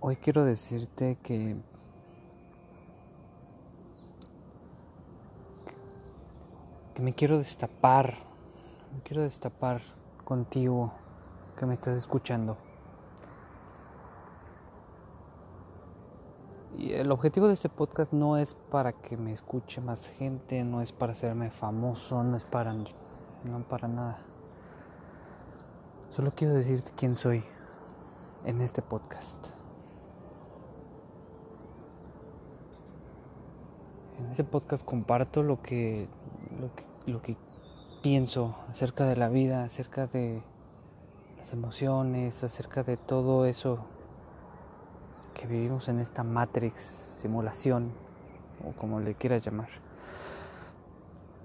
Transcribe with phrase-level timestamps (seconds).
[0.00, 1.56] Hoy quiero decirte que
[6.94, 8.16] que me quiero destapar,
[8.94, 9.82] me quiero destapar
[10.24, 10.92] contigo
[11.58, 12.56] que me estás escuchando.
[16.78, 20.82] Y el objetivo de este podcast no es para que me escuche más gente, no
[20.82, 24.18] es para hacerme famoso, no es para no para nada.
[26.10, 27.44] Solo quiero decirte quién soy
[28.44, 29.55] en este podcast.
[34.26, 36.08] En este podcast comparto lo que,
[36.60, 37.36] lo que, lo que
[38.02, 40.42] pienso acerca de la vida, acerca de
[41.38, 43.86] las emociones, acerca de todo eso
[45.32, 46.82] que vivimos en esta matrix,
[47.20, 47.92] simulación,
[48.68, 49.68] o como le quieras llamar.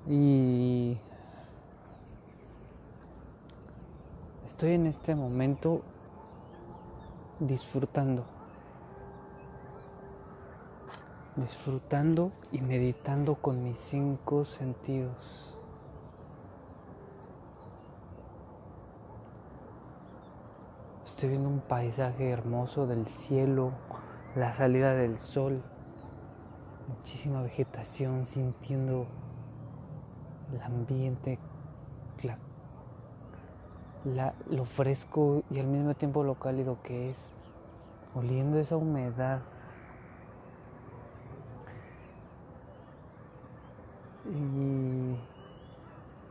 [0.10, 0.98] Y
[4.48, 5.84] estoy en este momento
[7.40, 8.26] disfrutando
[11.42, 15.54] disfrutando y meditando con mis cinco sentidos.
[21.06, 23.72] Estoy viendo un paisaje hermoso del cielo,
[24.36, 25.62] la salida del sol,
[26.88, 29.06] muchísima vegetación, sintiendo
[30.54, 31.38] el ambiente,
[34.50, 37.34] lo fresco y al mismo tiempo lo cálido que es,
[38.16, 39.42] oliendo esa humedad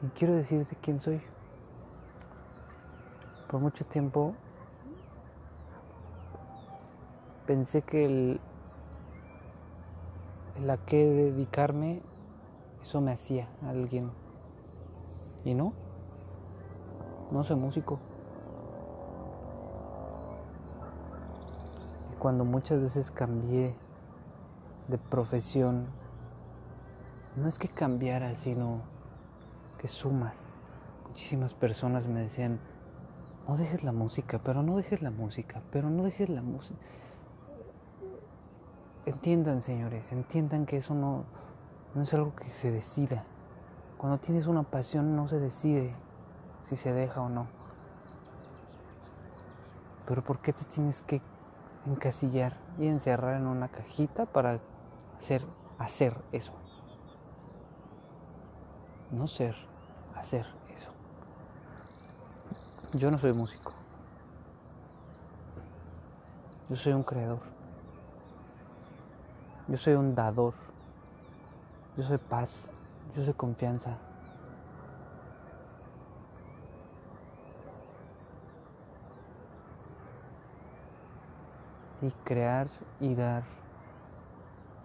[0.09, 1.21] quiero decirte quién soy.
[3.49, 4.35] Por mucho tiempo
[7.47, 8.41] pensé que el,
[10.57, 12.01] el a qué dedicarme,
[12.81, 14.11] eso me hacía alguien.
[15.45, 15.73] Y no,
[17.31, 17.99] no soy músico.
[22.13, 23.75] Y cuando muchas veces cambié
[24.89, 25.87] de profesión,
[27.37, 28.81] no es que cambiara, sino
[29.81, 30.59] que sumas.
[31.09, 32.61] Muchísimas personas me decían,
[33.49, 36.79] no dejes la música, pero no dejes la música, pero no dejes la música.
[39.07, 41.25] Entiendan, señores, entiendan que eso no,
[41.95, 43.25] no es algo que se decida.
[43.97, 45.95] Cuando tienes una pasión no se decide
[46.69, 47.47] si se deja o no.
[50.07, 51.23] Pero ¿por qué te tienes que
[51.87, 54.61] encasillar y encerrar en una cajita para
[55.19, 55.43] hacer,
[55.79, 56.53] hacer eso?
[59.11, 59.57] no ser,
[60.21, 60.91] hacer eso.
[62.93, 63.73] Yo no soy músico.
[66.69, 67.41] Yo soy un creador.
[69.67, 70.55] Yo soy un dador.
[71.97, 72.71] Yo soy paz.
[73.17, 73.99] Yo soy confianza.
[82.03, 83.43] Y crear y dar,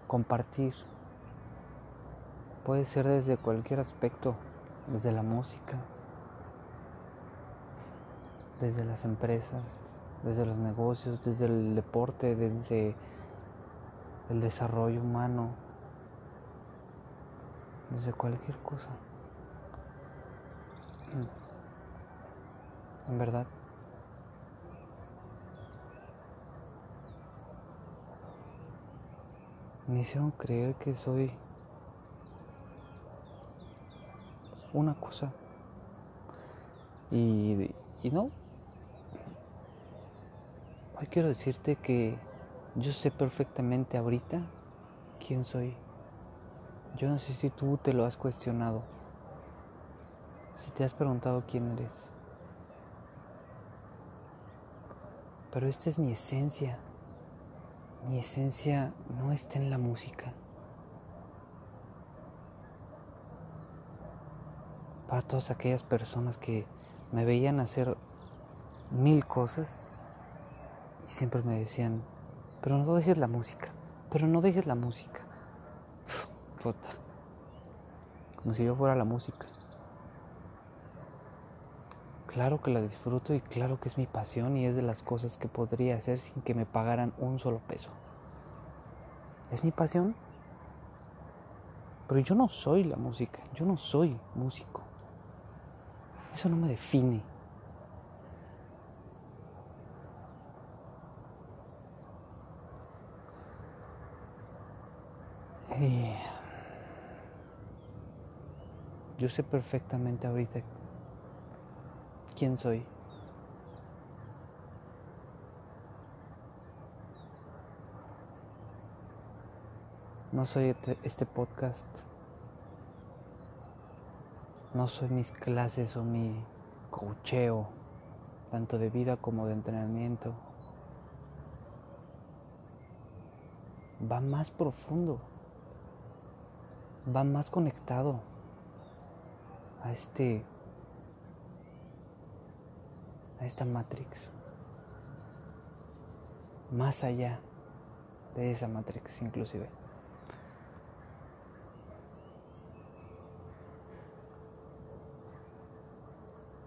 [0.06, 0.74] compartir
[2.66, 4.34] Puede ser desde cualquier aspecto,
[4.88, 5.78] desde la música,
[8.62, 9.64] desde las empresas,
[10.24, 12.96] desde los negocios, desde el deporte, desde
[14.30, 15.50] el desarrollo humano,
[17.92, 18.90] desde cualquier cosa.
[21.14, 21.46] Mm.
[23.12, 23.46] En verdad.
[29.88, 31.32] Me hicieron creer que soy
[34.76, 35.32] una cosa.
[37.12, 37.72] Y,
[38.04, 38.30] y no.
[41.00, 42.18] Hoy quiero decirte que
[42.76, 44.42] yo sé perfectamente ahorita
[45.26, 45.76] quién soy.
[46.98, 48.84] Yo no sé si tú te lo has cuestionado.
[50.64, 51.92] Si te has preguntado quién eres.
[55.52, 56.78] Pero esta es mi esencia.
[58.10, 60.34] Mi esencia no está en la música.
[65.16, 66.66] Para todas aquellas personas que
[67.14, 67.96] me veían hacer
[68.92, 69.88] mil cosas
[71.06, 72.04] y siempre me decían,
[72.62, 73.70] pero no dejes la música,
[74.12, 75.22] pero no dejes la música.
[76.62, 76.90] Rota.
[78.36, 79.46] Como si yo fuera la música.
[82.28, 85.38] Claro que la disfruto y claro que es mi pasión y es de las cosas
[85.38, 87.90] que podría hacer sin que me pagaran un solo peso.
[89.50, 90.14] Es mi pasión.
[92.10, 94.85] Pero yo no soy la música, yo no soy músico.
[96.36, 97.22] Eso no me define.
[105.70, 106.14] Eh,
[109.18, 110.60] yo sé perfectamente ahorita
[112.38, 112.86] quién soy.
[120.34, 121.86] No soy este, este podcast.
[124.76, 126.36] No soy mis clases o mi
[126.92, 127.66] cocheo,
[128.52, 130.34] tanto de vida como de entrenamiento.
[134.12, 135.22] Va más profundo.
[137.08, 138.20] Va más conectado
[139.82, 140.44] a este
[143.40, 144.32] a esta matrix
[146.72, 147.40] más allá
[148.36, 149.70] de esa matrix inclusive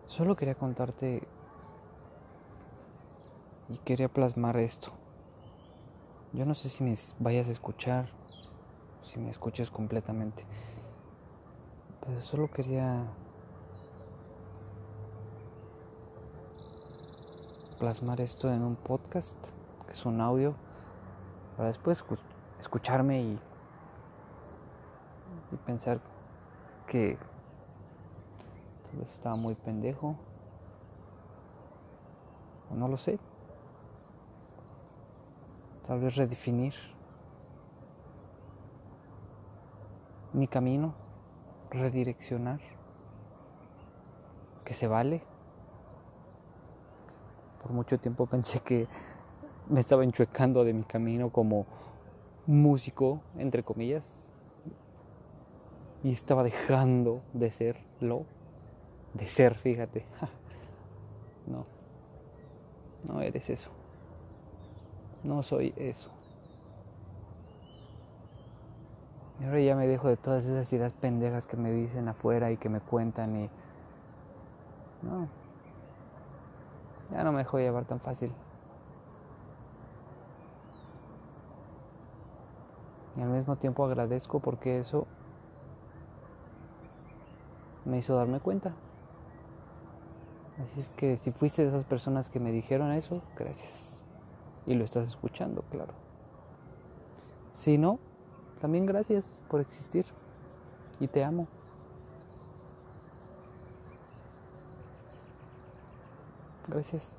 [0.08, 1.22] solo quería contarte
[3.68, 4.90] y quería plasmar esto.
[6.32, 8.10] Yo no sé si me vayas a escuchar
[9.00, 10.44] si me escuches completamente
[12.08, 13.04] pero solo quería
[17.78, 19.36] plasmar esto en un podcast,
[19.84, 20.54] que es un audio,
[21.56, 22.02] para después
[22.58, 23.38] escucharme y,
[25.52, 26.00] y pensar
[26.86, 27.18] que
[29.04, 30.16] estaba muy pendejo,
[32.74, 33.18] no lo sé.
[35.86, 36.74] Tal vez redefinir
[40.32, 40.94] mi camino,
[41.70, 42.60] redireccionar,
[44.64, 45.22] que se vale.
[47.62, 48.86] Por mucho tiempo pensé que
[49.68, 51.66] me estaba enchuecando de mi camino como
[52.46, 54.30] músico, entre comillas,
[56.02, 58.24] y estaba dejando de serlo,
[59.14, 60.04] de ser, fíjate.
[61.46, 61.64] No,
[63.04, 63.70] no eres eso.
[65.24, 66.10] No soy eso.
[69.40, 72.58] Y ahora ya me dejo de todas esas ideas pendejas que me dicen afuera y
[72.58, 73.50] que me cuentan y...
[75.00, 75.28] No,
[77.10, 78.32] ya no me dejo llevar tan fácil.
[83.16, 85.06] Y al mismo tiempo agradezco porque eso
[87.84, 88.74] me hizo darme cuenta.
[90.62, 94.02] Así es que si fuiste de esas personas que me dijeron eso, gracias.
[94.66, 95.94] Y lo estás escuchando, claro.
[97.54, 97.98] Si no,
[98.60, 100.04] también gracias por existir.
[101.00, 101.46] Y te amo.
[106.66, 107.16] Gracias.